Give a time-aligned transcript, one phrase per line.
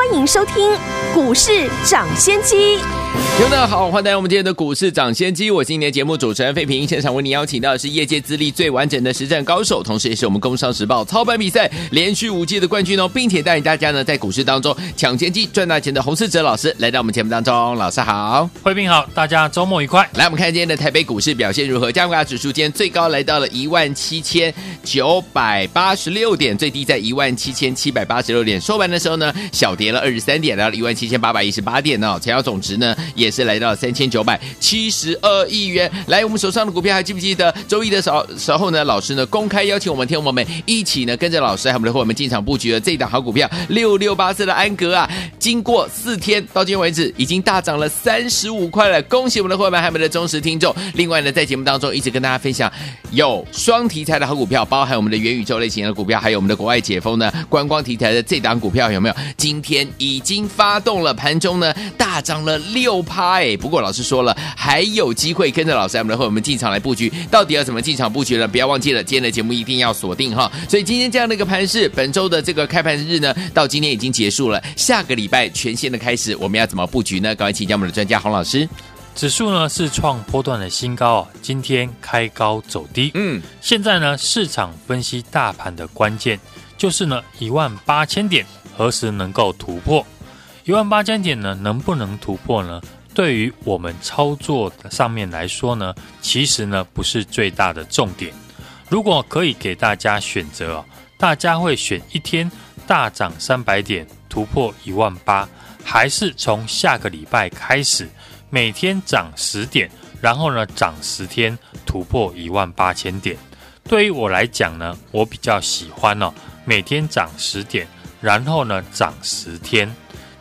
[0.00, 0.54] 欢迎收听
[1.12, 2.78] 股市涨先机。
[3.36, 5.50] 听众好，欢迎来到我们今天的股市涨先机。
[5.50, 17.74] 我是今天的节目主持人费平，现场为您邀请到的是业界资历最完整的实战高手，同时也是我们工商时报操盘比赛连续五届的冠军哦，并且带领大家呢在股市当中抢先机赚大钱的洪世哲老师来到我们节目当中。
[17.76, 20.08] 老师好，费平好，大家周末愉快。
[20.14, 21.92] 来，我们看今天的台北股市表现如何？
[21.92, 35.90] 加权指数今天最高来到了一万七千九百八十六点，最低在一万七千七百八十六点，收盘的时候呢小跌了二十三点，来到一万七千八百一十八点哦，成交总值呢也是来到三千九百七十二亿元。
[36.06, 37.54] 来，我们手上的股票还记不记得？
[37.68, 50.74] 周一的时候时候呢，老师呢公开邀请我们听友们一起呢跟着老师还有我们的伙伴们进场布局的这一档好股票六六八四的安格啊，经过四天到今天为止已经大涨了三十五块了，恭喜我们的伙伴们还有我们的忠实听众。
[50.94, 52.70] 另外呢，在节目当中一直跟大家分享
[53.10, 59.14] 有双题材的好股票，包含我们的元宇宙类型的股票，还有我们的国外解封呢观光题材的这档股票有没有？
[59.36, 63.56] 今天天已经发动了，盘中呢大涨了六趴哎。
[63.56, 67.12] 不过老师说了，还有机会跟着老师我们的伙伴们进场来布局。
[67.30, 68.48] 到底要怎么进场布局呢？
[68.48, 70.50] 不要忘记了，今天的节目一定要锁定哈。
[70.68, 74.60] 所以今天这样的一个盘势，本周的这个开盘日呢，到今天已经结束了。
[74.76, 77.32] 下个礼拜全线的开始，我们要怎么布局呢？
[77.36, 78.68] 赶快请教我们的专家洪老师。
[79.14, 83.10] 指数呢是创波段的新高啊，今天开高走低。
[83.14, 86.38] 嗯，现在呢市场分析大盘的关键
[86.78, 88.46] 就是呢一万八千点
[88.80, 90.02] 何时能够突破？
[90.64, 92.80] 一万八千点呢能不能突破呢？
[93.12, 98.32] 对于我们操作的上面来说呢，其实呢不是最大的重点。
[98.88, 100.82] 如果可以给大家选择，
[101.18, 102.50] 大家会选一天
[102.86, 105.46] 大涨三百点突破一万八，
[105.84, 108.08] 还是从下个礼拜开始
[108.48, 109.90] 每天涨十点，
[110.22, 113.36] 然后呢涨十天突破一万八千点？
[113.84, 116.32] 对于我来讲呢，我比较喜欢哦，
[116.64, 117.86] 每天涨十点，
[118.20, 119.90] 然后呢涨十天。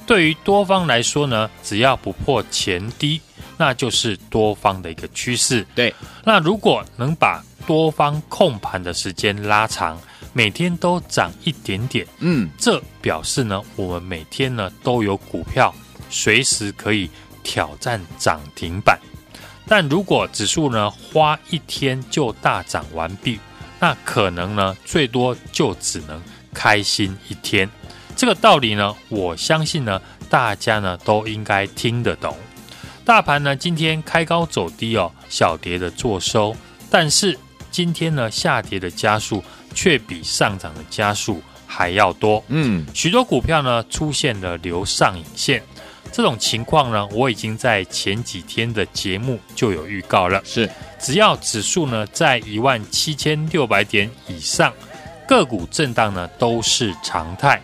[0.06, 3.22] 对于多方来说呢，只要不破前低，
[3.58, 5.66] 那就是多方的一个趋势。
[5.76, 10.02] 对，那如果能把多方控盘的时间拉长，
[10.34, 15.72] 每天都涨一点点，嗯，这表示呢，我们每天呢都有股票
[16.10, 17.08] 随时可以
[17.44, 19.00] 挑战涨停板。
[19.68, 23.40] 但如果指数呢花一天就大涨完毕，
[23.80, 26.20] 那可能呢最多就只能
[26.54, 27.70] 开心一天。
[28.16, 32.36] 这个道理呢，我相信呢，大家呢都应该听得懂。
[33.06, 36.56] 大盘呢今天开高走低哦，小跌的做收，
[36.90, 37.38] 但是
[37.72, 39.44] 今天呢下跌的加速
[39.74, 42.44] 却比上涨的加速还要多。
[42.50, 45.64] 嗯，许多股票呢出现了留上影线，
[46.12, 50.42] 这种情况呢，我已经在前几天的节目就有预告了。
[50.44, 54.74] 是，只要指数呢在一万七千六百点以上，
[55.30, 57.62] 个股震荡呢都是常态。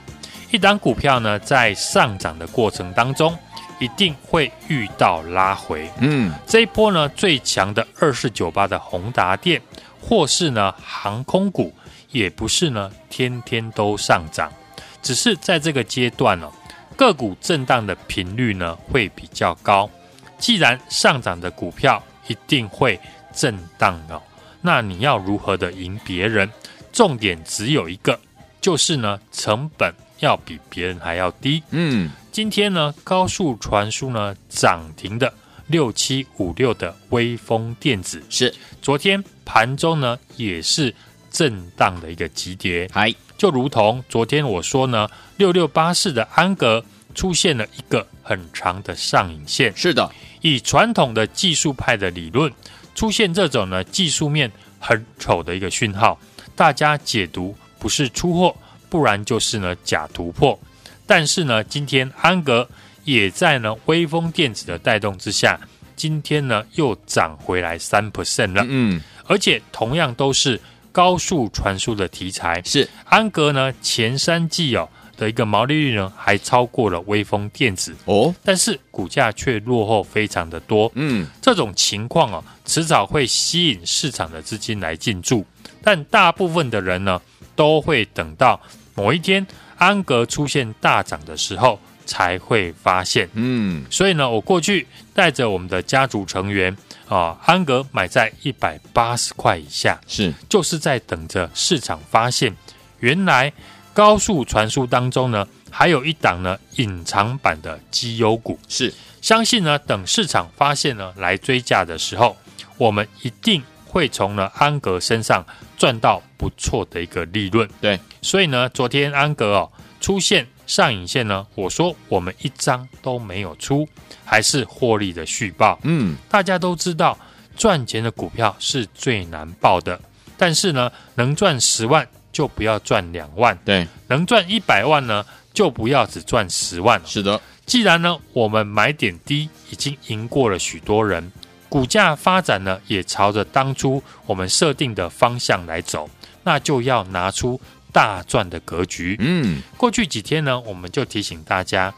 [0.52, 3.36] 一档股票呢，在上涨的过程当中，
[3.80, 5.90] 一定会遇到拉回。
[5.98, 9.60] 嗯，这一波呢，最强的二四九八的宏达电，
[10.00, 11.74] 或是呢航空股，
[12.12, 14.54] 也不是呢天天都上涨，
[15.02, 16.48] 只是在这个阶段呢，
[16.96, 19.90] 个股震荡的频率呢会比较高。
[20.38, 23.00] 既然上涨的股票一定会
[23.34, 24.22] 震荡哦，
[24.62, 26.48] 那你要如何的赢别人？
[26.96, 28.20] 重点只有一个，
[28.60, 29.94] 就是呢成本。
[30.22, 31.62] 要比别人还要低。
[31.72, 35.32] 嗯，今天呢，高速传输呢涨停的
[35.68, 38.52] 六七五六的微风电子是
[38.82, 40.96] 昨天盘中呢也是
[41.30, 42.90] 震荡的一个急跌。
[42.94, 46.84] 嗨，就如同昨天我说呢，六六八四的安格
[47.14, 49.76] 出现了一个很长的上影线。
[49.76, 50.10] 是的，
[50.42, 52.50] 以传统的技术派的理论，
[52.96, 56.18] 出现这种呢技术面很丑的一个讯号，
[56.56, 58.56] 大家解读不是出货。
[58.88, 60.58] 不然就是呢假突破，
[61.06, 62.66] 但是呢，今天安格
[63.04, 65.60] 也在呢微风电子的带动之下，
[65.98, 68.64] 今天呢又涨回来三 percent 了。
[68.70, 70.62] 嗯，而且同样都是
[70.94, 80.92] 高速传输的题材，是安格呢前三季哦的一个毛利率呢还超过了微风电子哦，但是股价却落后非常的多。
[80.96, 85.46] 嗯，这种情况啊，迟早会吸引市场的资金来进驻，
[85.82, 87.22] 但大部分的人呢。
[87.58, 88.60] 都会等到
[88.96, 89.48] 某一天
[89.78, 93.30] 安格出现大涨的时候才会发现。
[93.34, 96.76] 嗯，所以呢，我过去带着我们的家族成员
[97.08, 102.54] 啊，安格买在一百八十块以下，是就是在等着市场发现，
[103.00, 103.54] 原来
[103.96, 108.60] 高速传输当中呢，还有一档呢隐藏版的绩优股。
[108.68, 112.36] 是，相信呢，等市场发现呢来追价的时候，
[112.78, 115.44] 我们一定会从呢安格身上
[115.78, 117.68] 赚到不错的一个利润。
[117.80, 119.72] 对，所以呢，昨天安格哦
[120.02, 123.88] 出现上影线呢，我说我们一张都没有出。
[124.28, 125.80] 还是获利的续报。
[125.84, 127.16] 嗯，大家都知道
[127.56, 130.02] 赚钱的股票是最难报的，
[130.36, 137.02] 但是呢，能赚十万就不要赚两万，对，能赚一百万呢就不要只赚十万。
[137.06, 141.32] 是的，既然呢我们买点低，已经赢过了许多人，
[141.70, 146.10] 股价发展呢也朝着当初我们设定的方向来走，
[146.44, 147.58] 那就要拿出
[147.94, 149.16] 大赚的格局。
[149.20, 151.94] 嗯，过去几天呢，我们就提醒大家。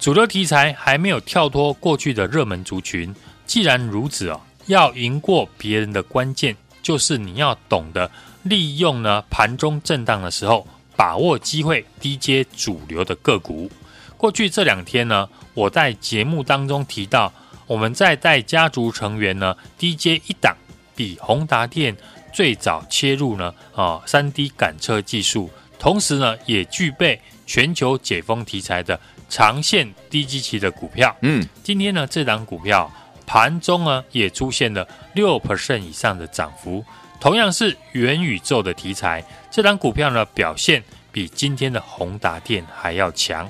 [0.00, 3.14] 主流题材还没有跳脱过去的热门族群。
[3.44, 8.10] 既然如此哦，要赢过别人的关键，就是你要懂得
[8.42, 10.66] 利用呢盘中震荡的时候，
[10.96, 13.70] 把握机会低接主流的个股。
[14.16, 17.32] 过去这两天呢，我在节目当中提到，
[17.66, 20.56] 我们在带家族成员呢低接一档，
[20.94, 21.96] 比宏达电
[22.32, 28.98] 最早切入呢啊三 D 感测技术，同时呢也具备全球解封题材的。
[29.28, 32.92] 长线低基期的股票，嗯，今天呢，这档股票
[33.24, 36.84] 盘中呢也出现了六 percent 以上的涨幅，
[37.22, 40.82] 同样是元宇宙的题材，这档股票呢表现
[41.12, 43.48] 比今天的宏达电还要强，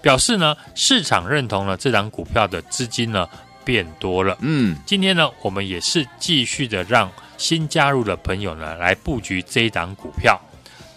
[0.00, 3.28] 表示呢市场认同了这档股票的资金呢
[3.64, 7.08] 变多了，嗯，今天呢我们也是继续的让
[7.38, 10.36] 新加入的朋友呢来布局这一档股票，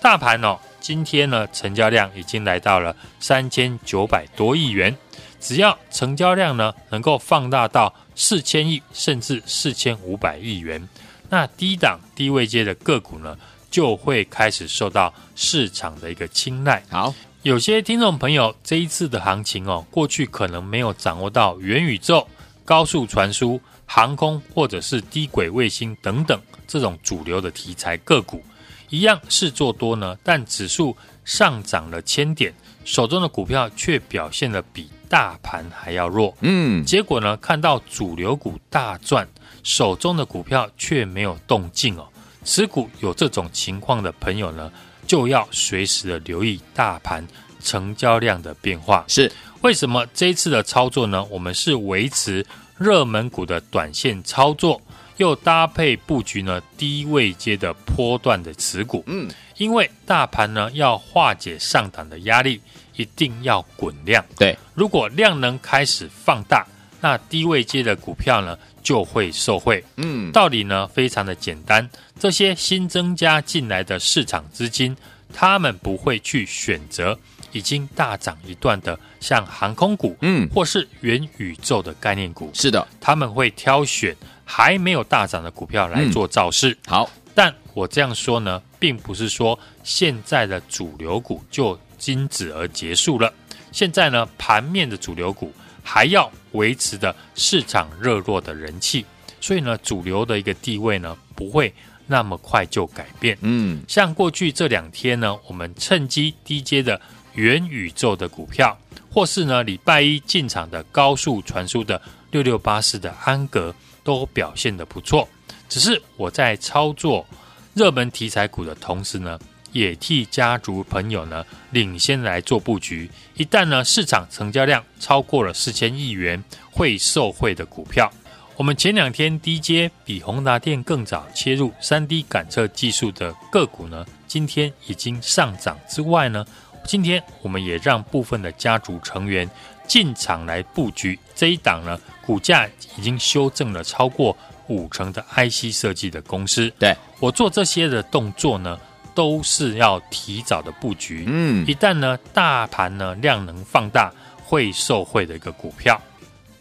[0.01, 0.57] 大盘哦。
[0.79, 4.95] 今天呢，成交量已经来到了三千九百多亿元。
[5.39, 10.87] 只要成交量呢能够放大到四千亿，甚至四千五百亿元，
[11.35, 13.37] 那低档低位阶的个股呢
[13.69, 16.81] 就会开始受到市场的一个青睐。
[16.89, 22.25] 好，有些听众朋友这一次的行情哦，过去可能没有掌握到元宇宙、
[22.63, 28.41] 高速传输、航空或者是低轨卫星等等这种主流的题材个股。
[28.89, 30.95] 一样是做多呢，但指数
[31.25, 32.53] 上涨了千点，
[32.85, 36.33] 手中的股票却表现的比大盘还要弱。
[36.39, 39.27] 嗯，结果呢，看到主流股大赚，
[39.65, 42.07] 手中的股票却没有动静哦。
[42.45, 44.71] 持股有这种情况的朋友呢，
[45.05, 47.27] 就要随时的留意大盘
[47.61, 49.03] 成交量的变化。
[49.09, 49.29] 是
[49.61, 51.21] 为什么这一次的操作呢？
[51.25, 52.45] 我们是维持
[52.77, 54.81] 热门股的短线操作。
[55.17, 62.59] 又搭配布局呢低位阶的波段的持股，嗯，因为大盘呢要化解上档的压力，
[62.97, 64.21] 一定要滚量。
[64.37, 66.67] 对，如果量能开始放大，
[66.99, 69.83] 那低位阶的股票呢就会受惠。
[69.97, 74.95] 嗯，道理呢非常的简单，这些新增加进来的市场资金，
[75.33, 77.19] 他们不会去选择
[77.51, 82.49] 已经大涨一段的像航空股，嗯，或是元宇宙的概念股。
[82.53, 84.15] 是的，他们会挑选。
[84.47, 86.69] 还没有大涨的股票来做造势。
[86.69, 93.33] 嗯，好，但我这样说呢，并不是说现在的主流股就仅止而结束了。
[93.71, 95.51] 现在呢，盘面的主流股
[95.81, 99.05] 还要维持的市场热络的人气，
[99.39, 101.73] 所以呢，主流的一个地位呢，不会
[102.07, 103.37] 那么快就改变。
[103.41, 106.99] 嗯，像过去这两天呢，我们趁机低阶的
[107.33, 108.77] 元宇宙的股票，
[109.11, 112.01] 或是呢，礼拜一进场的高速传输的
[112.31, 113.73] 六六八四的安格。
[114.05, 115.27] 都表现的不错，
[115.67, 117.25] 只是我在操作
[117.73, 119.39] 热门题材股的同时呢，
[119.75, 123.11] 也替家族朋友呢领先来做布局。
[123.33, 126.41] 一旦呢市场成交量超过了四千亿元，
[126.71, 128.09] 会受惠的股票，
[128.55, 136.45] 我们前两天低阶比宏达电更早切入三 D 感测技术的个股呢，今天已经上涨之外呢，
[136.85, 139.49] 今天我们也让部分的家族成员
[139.85, 141.99] 进场来布局这一档呢。
[142.25, 142.67] 股价
[142.97, 144.35] 已经修正了超过
[144.67, 148.79] 五成的 IC 设计的公司，对，我做这些的动作呢，
[149.15, 151.23] 都是要提早的布局。
[151.25, 155.99] 嗯，一旦呢大盘呢量能放大，会受惠的一个股票。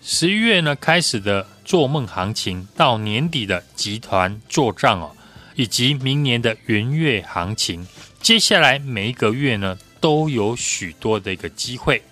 [0.01, 5.11] 十一月呢开始的做梦行情，到年底的集团做账哦，
[5.55, 7.87] 以及明年的元月行情，
[8.21, 12.03] 接下来每一个月呢都有许多的一个机会。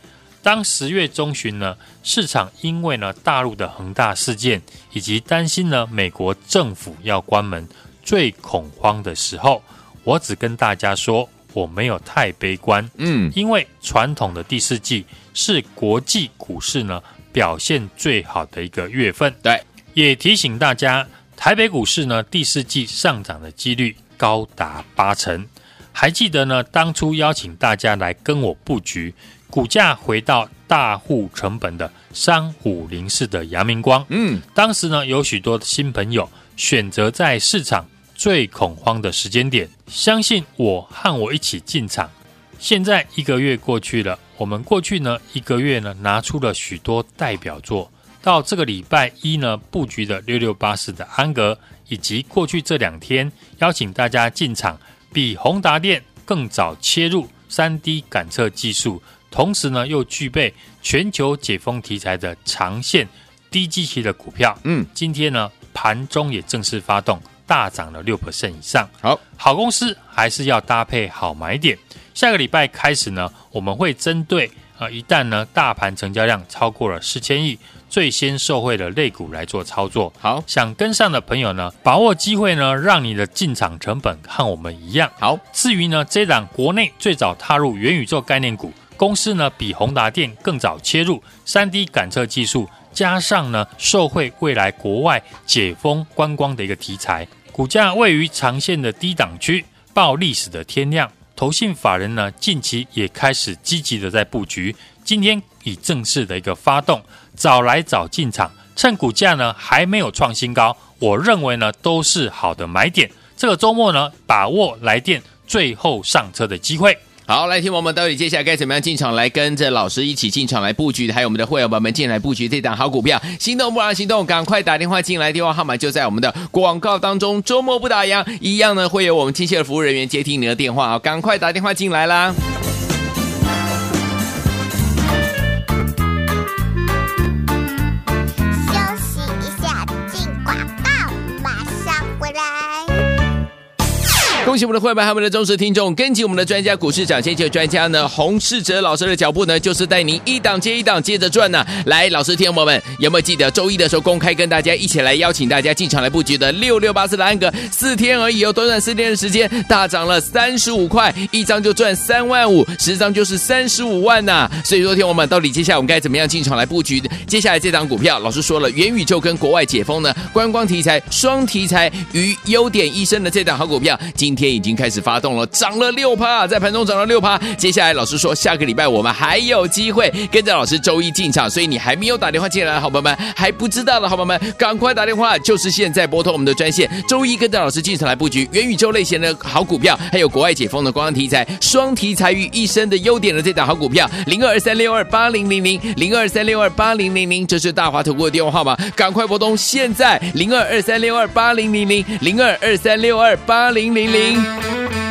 [0.42, 4.60] 当十月中旬呢，市场因为呢大陆的恒大事件，
[4.92, 7.68] 以及担心呢美国政府要关门，
[8.02, 9.62] 最恐慌的时候，
[10.04, 15.04] 我只跟大家说我没有太悲观，嗯，因为传统的第四季
[15.34, 19.60] 是国际股市呢表现最好的一个月份，对，
[19.94, 21.06] 也提醒大家，
[21.36, 25.46] 台北股市呢第四季上涨的几率高达八成。
[25.92, 29.14] 还记得呢，当初邀请大家来跟我布局，
[29.50, 34.02] 股价回到大户成本的三五零四的阳明光。
[34.08, 37.86] 嗯，当时呢有许多的新朋友选择在市场
[38.22, 42.08] 最恐慌的时间点，相信我和我一起进场。
[42.56, 47.90] 现在一个月过去了，我们过去呢一个月呢拿出了许多代表作，
[48.22, 54.78] 到这个礼拜一呢布局的六六八四的安格，以及过去这两天邀请大家进场。
[55.12, 59.02] 比宏达电更早切入三 D 感测技术，
[59.32, 63.08] 同时呢又具备全球解封题材的长线
[63.50, 67.20] 低基期的股票，嗯，今天呢盘中也正式发动，
[67.52, 68.88] 大涨了六 percent 以上。
[69.02, 71.76] 好，好公司还是要搭配好买点。
[72.14, 77.58] 下个礼拜开始呢，我们会针对啊，一旦呢大盘成交量超过了四千亿。
[77.90, 85.12] 最先受惠的类股来做操作，好，想跟上的朋友呢，把握机会呢，让你的进场成本和我们一样。
[85.20, 101.12] 好，至于呢，这档国内最早踏入元宇宙概念股公司呢，比宏达电更早切入 3D 感测技术，加上呢，受惠未来国外解封观光的一个题材，股价位于长线的低档区，报历史的天量。
[101.36, 107.02] 投信法人呢，近期也开始积极的在布局，今天已正式的一个发动。
[107.36, 113.10] 早来早进场，趁股价呢还没有创新高，我认为呢都是好的买点。
[113.36, 116.96] 这个周末呢，把握来电最后上车的机会。
[117.24, 127.40] 好，来听我们到底接下来该怎么样进场来跟着老师一起进场来布局，还有我们的会员朋友们进来布局这档好股票，心动不让行动，赶快打电话进来，电话号码就在我们的广告当中。
[127.44, 132.34] 周末不打烊，一样呢会有我们亲切的服务人员接听你的电话啊，赶快打电话进来啦。
[144.52, 151.64] 恭喜我们的会员还有我们的忠实听众，跟紧我们的专家股市长先机专家呢，洪世哲老师的脚步呢，就是带您一档接一档接着赚呢。
[151.86, 164.50] 来，老师听友们有没有记得周一的时候公开跟大家一起来邀请大家进场来布局的六六八四的安格，四天而已哦，短短四天的时间大涨了三十五块，一张就赚三万五，十张就是三十五万呐。
[164.66, 167.02] 所以说，听友们到底接下来我们该怎么样进场来布局？
[167.26, 177.38] 接下来这档股票，老师说了，元宇宙跟国外解封呢，观光题材双题材与优点一生的这档好股票，今天天已经开始发动了，涨了六趴，在盘中涨了六趴。
[177.56, 204.31] 接下来老师说，下个礼拜我们还有机会跟着老师周一进场，所以你还没有打电话进来的好朋友们，还不知道的好朋友们，赶快打电话，就是现在拨通我们的专线，周一跟着老师进场来布局元宇宙类型的好股票，还有国外解封的观光题材，双题材于一身的优点的这档好股票，零二三六二八零零零零二三六二八零零零，这是大华投顾的电话号码，赶快拨通，现在零二二三六二八零零零零二二三六二八零零零。
[204.34, 205.01] 每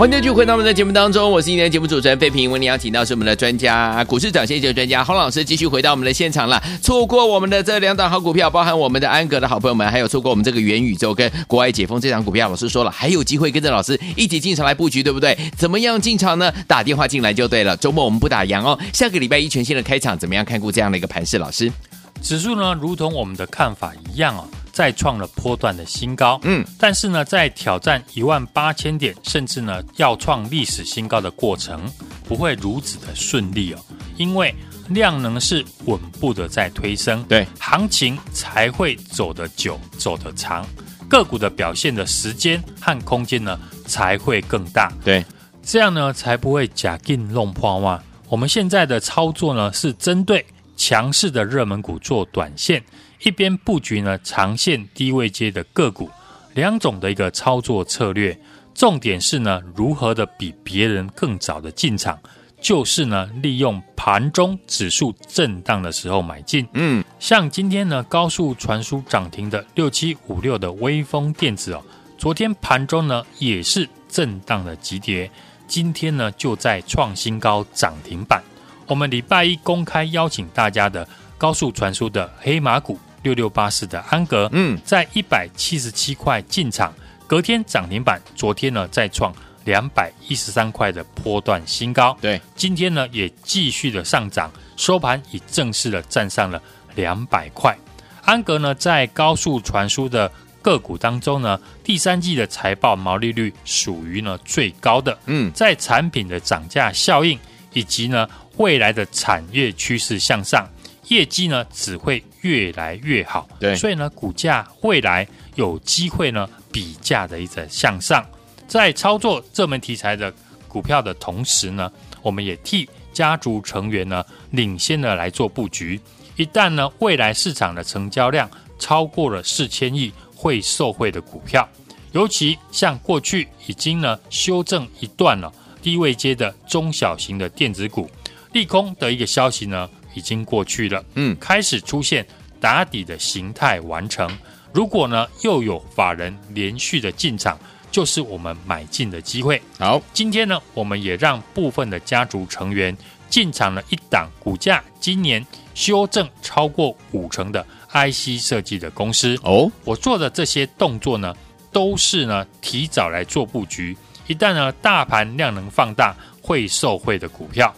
[0.00, 2.50] 欢迎继续回到我们的节目当中，我是今天的节目主持人费平。
[2.50, 6.58] 为你邀请到是我们的专家，股市涨先机的专家洪老师，继续回到我们的现场了。
[6.80, 15.36] 错过我们的这两档好股票，包含我们的安格的好朋友们，还有错过我们这个元宇宙跟国外解封这档股票，老师说了，还有机会跟着老师一起进场来布局，对不对？
[15.54, 16.50] 怎么样进场呢？
[16.66, 17.76] 打电话进来就对了。
[17.76, 18.78] 周末我们不打烊哦。
[18.94, 21.36] 下个礼拜一全新的开场，怎么样看顾这样的一个盘势？
[21.36, 21.70] 老师，
[22.22, 24.48] 指数呢，如同我们的看法一样哦。
[24.72, 31.90] 再创了波段的新高，嗯，但是呢，在挑战一万八千点，甚至呢要创历史新高的过程，
[32.26, 33.78] 不会如此的顺利哦，
[34.16, 34.54] 因为
[34.88, 40.64] 量能是稳步的在推升，对，行情才会走得久，走得长，
[41.10, 45.22] 个股的表现的时间和空间呢才会更大，对，
[45.62, 48.00] 这样呢才不会假进弄破哇。
[48.28, 50.46] 我们现在的操作呢是针对
[50.80, 52.82] 强势的热门股做短线。
[53.22, 56.08] 一边布局呢，长线低位接的个股，
[56.54, 58.34] 两种的一个操作策略，
[58.74, 62.18] 重点是呢，如何的比别人更早的进场，
[62.62, 66.66] 就是呢，利用盘中指数震荡的时候买进。
[66.72, 71.82] 嗯，像今天呢，高速传输涨停的六七五六的微风电子哦，
[72.16, 75.30] 昨天盘中呢也是震荡的急跌，
[75.66, 78.42] 今天呢就在创新高涨停板。
[78.90, 81.06] 我们礼拜一公开邀请大家的
[81.38, 82.98] 高速传输的黑马股。
[83.22, 86.90] 六六八四的安格，嗯，在一百七十七块进场，
[87.26, 89.30] 隔天涨停板，昨天呢再创
[89.66, 96.60] 两百一十三块的波段新高，对，今天呢也继续的上涨，收盘已正式的站上了
[96.94, 97.76] 两百块。
[98.24, 107.38] 安格呢在高速传输的个股当中呢，第三季的财报毛利率属于呢最高的，嗯，在产品的涨价效应
[107.74, 108.26] 以及呢
[108.60, 110.68] 未来的产业趋势向上。
[111.08, 118.24] 业绩呢只会越来越好，对，所以呢股价未来有机会呢比价的一个向上。
[118.68, 120.32] 在操作这门题材的
[120.68, 121.90] 股票的同时呢，
[122.22, 126.00] 我们也替家族成员呢领先的来做布局。
[126.36, 131.68] 一旦呢未来市场的成交量超过了四千亿，会受惠的股票，
[132.12, 138.08] 尤其像过去已经呢修正一段了低位阶的中小型的电子股，
[138.52, 139.88] 利空的一个消息呢。
[140.12, 142.26] 已经过去了，嗯，开始出现
[142.58, 144.28] 打底的形态完成。
[144.72, 147.56] 如果呢又有法人连续的进场，
[147.92, 149.62] 就是我们买进的机会。
[149.78, 152.94] 好，今天呢我们也让部分的家族成员
[153.28, 159.38] 进场了一档股价今年修正超过五成的 IC 设计的公司。
[159.44, 161.32] 哦，我做的这些动作呢，
[161.70, 163.96] 都是呢提早来做布局。
[164.26, 167.72] 一旦呢大盘量能放大，会受惠的股票。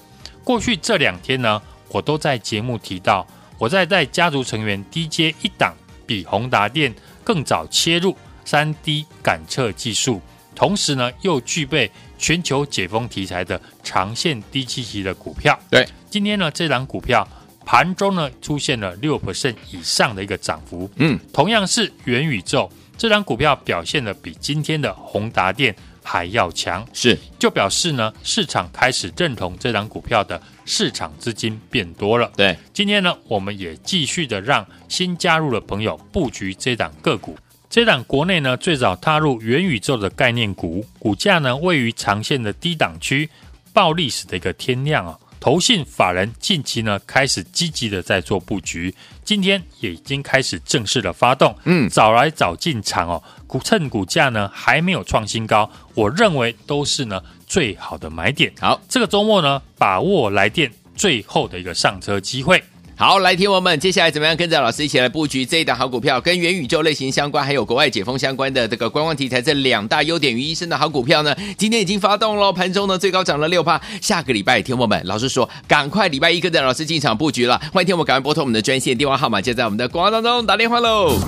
[0.45, 1.61] 过去这两天呢。
[1.95, 3.27] 我都在节目提到，
[3.59, 5.75] 我在带家族成员低阶一档，
[6.07, 6.91] 比宏达电
[7.23, 10.19] 更早切入三 D 感测技术，
[10.55, 15.59] 同时呢又具备全球解封题材的长线低基期的股票。
[15.69, 17.29] 对，今天呢这档股票
[17.67, 20.91] 盘中呢出现了六 percent 以上的一个涨幅。
[20.97, 30.41] 嗯，同样是元宇宙，这档股票表现的比今天的宏达电还要强，是就表示呢市场开始认同这档股票的。
[30.65, 32.57] 市场资金变多了，对。
[32.73, 37.37] 今天呢，我们也继续的让新加入的朋友布局这档个股。
[37.69, 43.29] 这档国内呢最早踏入元宇宙的概念股，股价呢位于长线的低档区，
[43.73, 45.19] 报历史的一个天量啊。
[45.43, 53.21] 投信法人近期呢开始积极的在做布局，今天也已经开始正式的发动，嗯，早来早进场哦。
[53.49, 57.21] 股趁股价呢还没有创新高，我认为都是呢。
[57.45, 58.51] 最好的买点。
[58.59, 62.65] 好，这个周末呢，把握来电最后的一个上车机会。
[63.03, 71.35] 好，来听我们接下来怎么样跟着老师一起来布局这一档好股票，跟元宇宙类型相关，还有国外解封相关的这个观光题材，这两大优点于一身的好股票呢？
[71.59, 73.81] 今天已经发动了，盘中呢最高涨了六趴。
[74.01, 77.61] 下个礼拜听我们，老师说赶快礼拜一跟着老师进场布局了。
[77.73, 81.19] 欢迎听我们赶快拨通我们的专线电话号码，就在我们的广告当中打电话喽。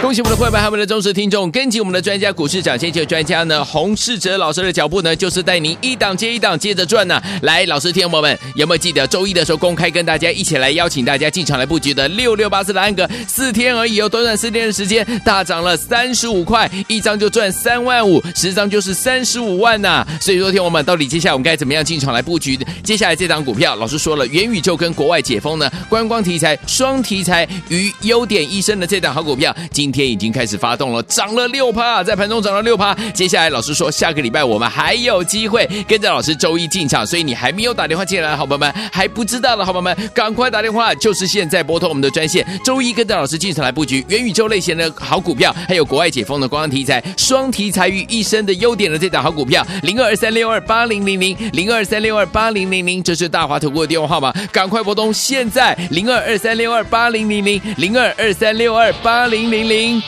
[0.00, 22.58] 恭喜我们的会员，还有我们的忠实听众，跟紧我们的专家股市长先机的专家呢，洪世哲老师的脚步呢，就是带您一档接一档接着赚呢、来，老师听我们有没有记得周一的时候公开跟大家一起来邀请大家进场来布局的六六八四的安格，四天而已哦，短短四天的时间大涨了三十五块，一张就赚三万五，十张就是三十五万呐、所以说，听我们到底接下来我们该怎么样进场来布局？
[22.82, 32.94] 接下来这档股票，老师说了，元宇宙跟国外解封呢，观光题材双题材与优点一身的这档好股票，今天已经开始发动了，涨了六趴，在盘中涨了六趴。
[33.12, 59.79] 接下来老师说，下个礼拜我们还有机会跟着老师周一进场，所以你还没有打电话进来的好朋友们，还不知道的好朋友们，赶快打电话，就是现在拨通我们的专线，周一跟着老师进场来布局元宇宙类型的好股票，还有国外解封的光题材，双题材于一身的优点的这档好股票，零二三六二八零零零零二三六二八零零零，这是大华投顾的电话号码，赶快拨通，现在零二二三六二八零零零零二二三六二八零零零。
[59.80, 60.02] 危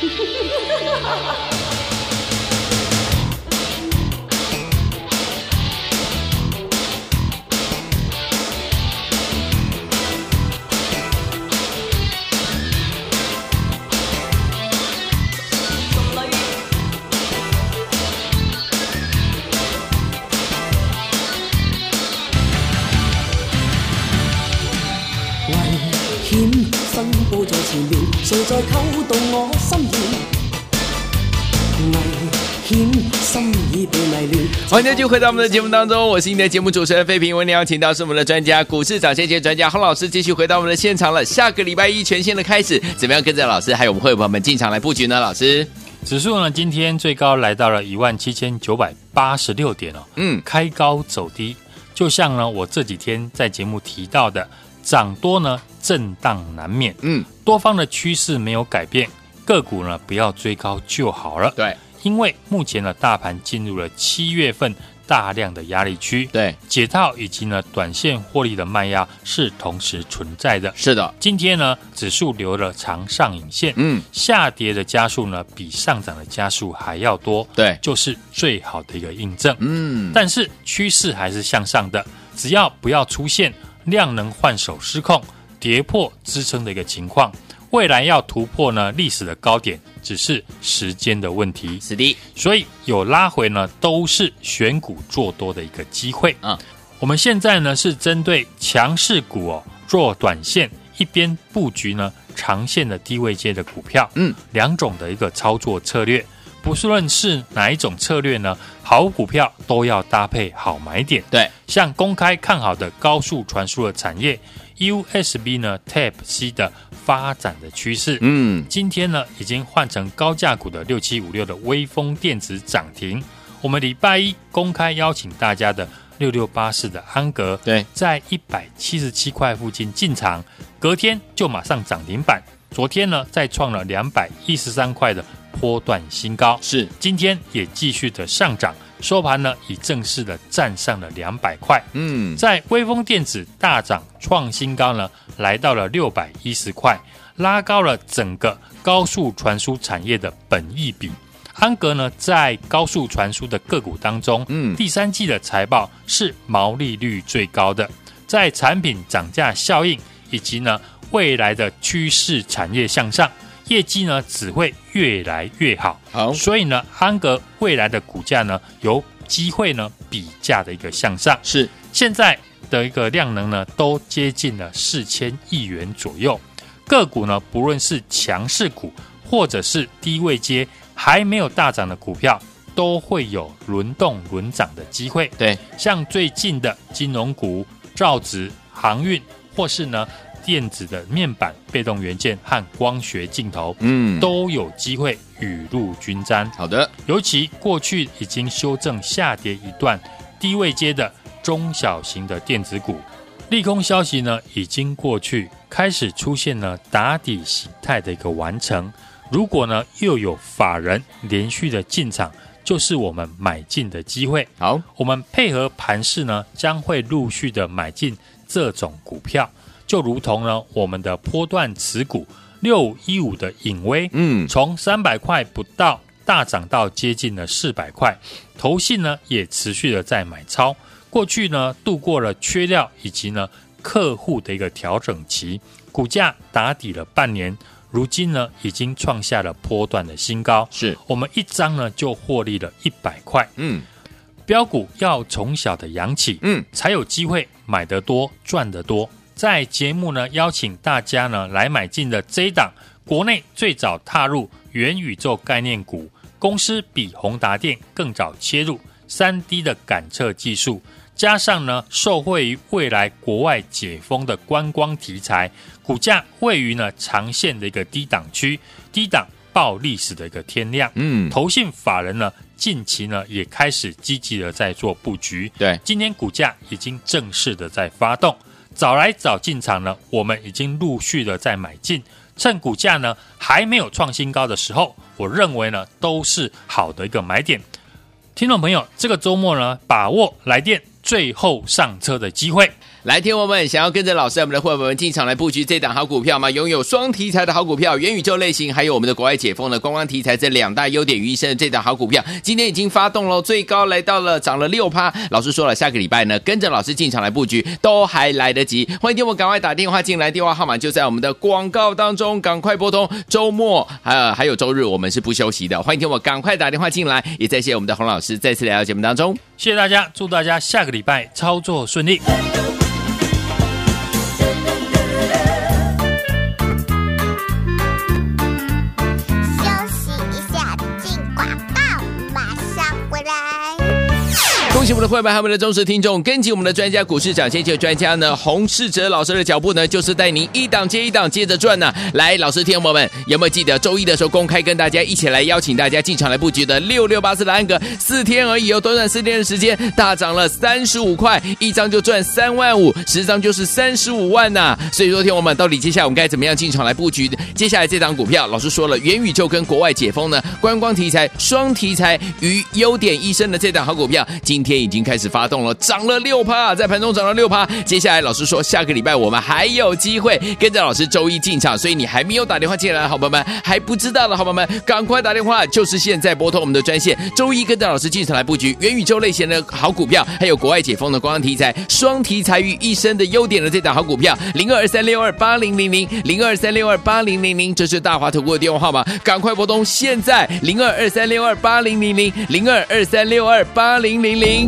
[28.28, 29.98] 谁在扣动我心弦？
[31.80, 31.96] 危
[32.62, 34.68] 险心已被迷乱。
[34.68, 37.34] 欢迎继续回到我们的节目当中，我是你的节目主持人费平。
[37.34, 41.24] 为你邀请到是我们的专家，股市涨先机专家洪老师，继续回到我们的现场了。
[41.24, 45.18] 下个礼拜一全新的开始，怎么样跟着老师还有我们会员朋友们进场来布局呢？
[45.18, 45.66] 老师，
[46.04, 51.56] 指数呢今天最高来到了一万七千九百八十六点哦，嗯，开高走低，
[51.94, 54.46] 就像呢我这几天在节目提到的。
[54.80, 56.94] 涨多呢，震荡难免。
[57.00, 59.08] 嗯，多方的趋势没有改变，
[59.46, 61.50] 个股呢不要追高就好了。
[61.56, 64.74] 对，因为目前的大盘进入了七月份
[65.06, 66.28] 大量的压力区。
[66.30, 70.70] 对，解套以及呢短线获利的卖压是同时存在的。
[70.76, 77.48] 是的，今天呢指数留了长上影线，嗯，下跌的加速呢比上涨的加速还要多。
[77.54, 79.56] 对，就是最好的一个印证。
[79.60, 82.04] 嗯，但是趋势还是向上的，
[82.36, 83.50] 只要不要出现。
[83.84, 85.18] 量能换手失控，
[85.60, 87.32] 跌破支撑的一个情况，
[87.70, 91.78] 未来要突破呢历史的高点，只是时间的问题。
[91.80, 96.34] 是的，所以有拉回呢，都是选股做多的一个机会。
[96.42, 96.56] 嗯，
[96.98, 104.08] 我们现在呢是针对强势股哦做短线，一边布局呢长线的低位阶的股票。
[104.14, 106.24] 嗯，两种的一个操作策略。
[106.60, 111.22] 不论是哪一种策略呢，好股票都要搭配好买点。
[111.30, 114.38] 对，像公开看好的高速传输的产业
[114.78, 118.18] ，USB 呢 Type C 的发展的趋势。
[118.20, 123.22] 嗯，今天呢已经换成高价股的六七五六的微风电子涨停。
[123.60, 125.88] 我们礼拜一公开邀请大家的
[126.18, 130.44] 六六八四的安格，对，在一百七十七块附近进场，
[130.78, 132.42] 隔天就马上涨停板。
[132.70, 135.24] 昨天呢再创了两百一十三块的。
[135.60, 141.82] 波段新高是，今天也继续的上涨，收盘呢已正式的站上了两百块。
[141.92, 146.98] 嗯，在威风电子大涨创新高呢，来到了六百一十块，
[147.36, 151.10] 拉高了整个高速传输产业的本益比。
[151.54, 157.90] 安格呢，在高速传输的个股当中，嗯，第三季的财报是毛利率最高的，
[158.26, 159.98] 在产品涨价效应
[160.30, 160.80] 以及呢
[161.10, 163.28] 未来的趋势产业向上。
[163.68, 171.68] 业绩呢只会越来越好，好，所以呢，安格未来的股价呢有机会呢比价的一个向上，是。
[171.92, 172.38] 现在
[172.70, 176.38] 的一个量能呢都接近了四千亿元左右，
[176.86, 178.92] 个股呢不论是强势股
[179.28, 182.40] 或者是低位阶还没有大涨的股票，
[182.74, 185.30] 都会有轮动轮涨的机会。
[185.36, 189.20] 对，像最近的金融股、造纸、航运，
[189.54, 190.08] 或是呢。
[190.48, 196.50] 电子的面板、被动元件和光学镜头，嗯，都有机会雨露均沾。
[196.52, 200.00] 好的，尤其过去已经修正下跌一段
[200.40, 202.98] 低位阶的中小型的电子股，
[203.50, 208.90] 利空消息呢已经过去，开始出现了打底形态的一个完成。
[209.30, 212.32] 如果呢又有法人连续的进场，
[212.64, 214.48] 就是我们买进的机会。
[214.58, 219.50] 好，我们配合盘势呢，将会陆续的买进这种股票。
[219.88, 222.26] 就如同呢，我们的波段持股
[222.60, 228.16] 六五一五的影威，嗯，从三百块不到大涨到接近了四百块，
[228.58, 230.76] 投信呢也持续的在买超。
[231.08, 233.48] 过去呢度过了缺料以及呢
[233.80, 235.58] 客户的一个调整期，
[235.90, 237.56] 股价打底了半年，
[237.90, 240.68] 如今呢已经创下了波段的新高。
[240.70, 243.48] 是我们一张呢就获利了一百块。
[243.56, 243.80] 嗯，
[244.44, 249.08] 标股要从小的养起，嗯，才有机会买得多赚得多。
[249.38, 252.72] 在节目呢，邀请大家呢来买进的这一档，
[253.04, 260.82] 国内最早踏入元宇宙概念股，公司比宏达电更早切入三 D 的感测技术，
[261.14, 265.48] 加上呢，受惠于未来国外解封的观光题材，
[265.84, 268.58] 股价位于呢长线的一个低档区，
[268.90, 270.90] 低档报历史的一个天量。
[270.96, 275.48] 嗯，投信法人呢近期呢也开始积极的在做布局。
[275.56, 278.36] 对，今天股价已经正式的在发动，
[278.78, 282.00] 早来早进场呢，我们已经陆续的在买进，
[282.36, 287.60] 趁股价呢还没有创新高的时候，我认为呢都是好的一个买点。
[288.36, 290.80] 听众朋友，这个周末呢，把握来电。
[291.02, 292.70] 最后上车的机会。
[293.08, 296.50] 来，听我们想要跟着老师，我们的伙伴们进场来布局这档好股票吗？
[296.50, 305.10] 拥有双题材的好股票，元宇宙类型，还有我们的国外解封的观光题材，这两大优点于一身的这档好股票，今天已经发动了，最高来到了涨了六趴。
[305.30, 308.86] 老师说了，下个礼拜呢，跟着老师进场来布局都还来得及。
[309.00, 313.08] 欢迎听我赶快打电话进来，电话号码就在我们的广告当中，赶快拨通。
[313.26, 315.82] 周末还有还有周日，我们是不休息的。
[315.82, 319.34] 欢迎听我赶快打电话进来，也再谢我们的洪老师再次来到节目当中。
[319.56, 322.20] 谢谢大家，祝大家下个礼拜操作顺利。
[334.88, 341.92] 喜我们的会员，还有我们的忠实听众，跟紧我们的专家股市长先机专家呢，洪世哲老师的脚步呢，就是带您一档接一档接着赚呢。
[342.14, 354.74] 来，老师听友们有没有记得周一的时候公开跟大家一起来邀请大家进场来布局的六六八四的安格，四天而已哦，短短四天的时间大涨了三十五块，一张就赚三万五，十张就是三十五万呐。
[354.90, 357.30] 所以说，听友们到底接下来我们该怎么样进场来布局？
[357.54, 364.77] 接下来这档股票，老师说了，元宇宙跟国外解封呢，观光题材双题材与优点一身的这档好股票，今天。
[364.78, 367.66] 已经开始发动了，涨了六趴，在盘中涨了六趴。
[367.84, 394.67] 接下来老师说，下个礼拜我们还有机会跟着老师周一进场，所以你还没有打电话进来的好朋友们，还不知道的好朋友们，赶快打电话，就是现在拨通我们的专线，周一跟着老师进场来布局元宇宙类型的好股票，还有国外解封的观光题材，双题材于一身的优点的这档好股票，零二三六二八零零零零二三六二八零零零，这是大华投顾的电话号码，赶快拨通，现在零二二三六二八零零零零二二三六二八零零零。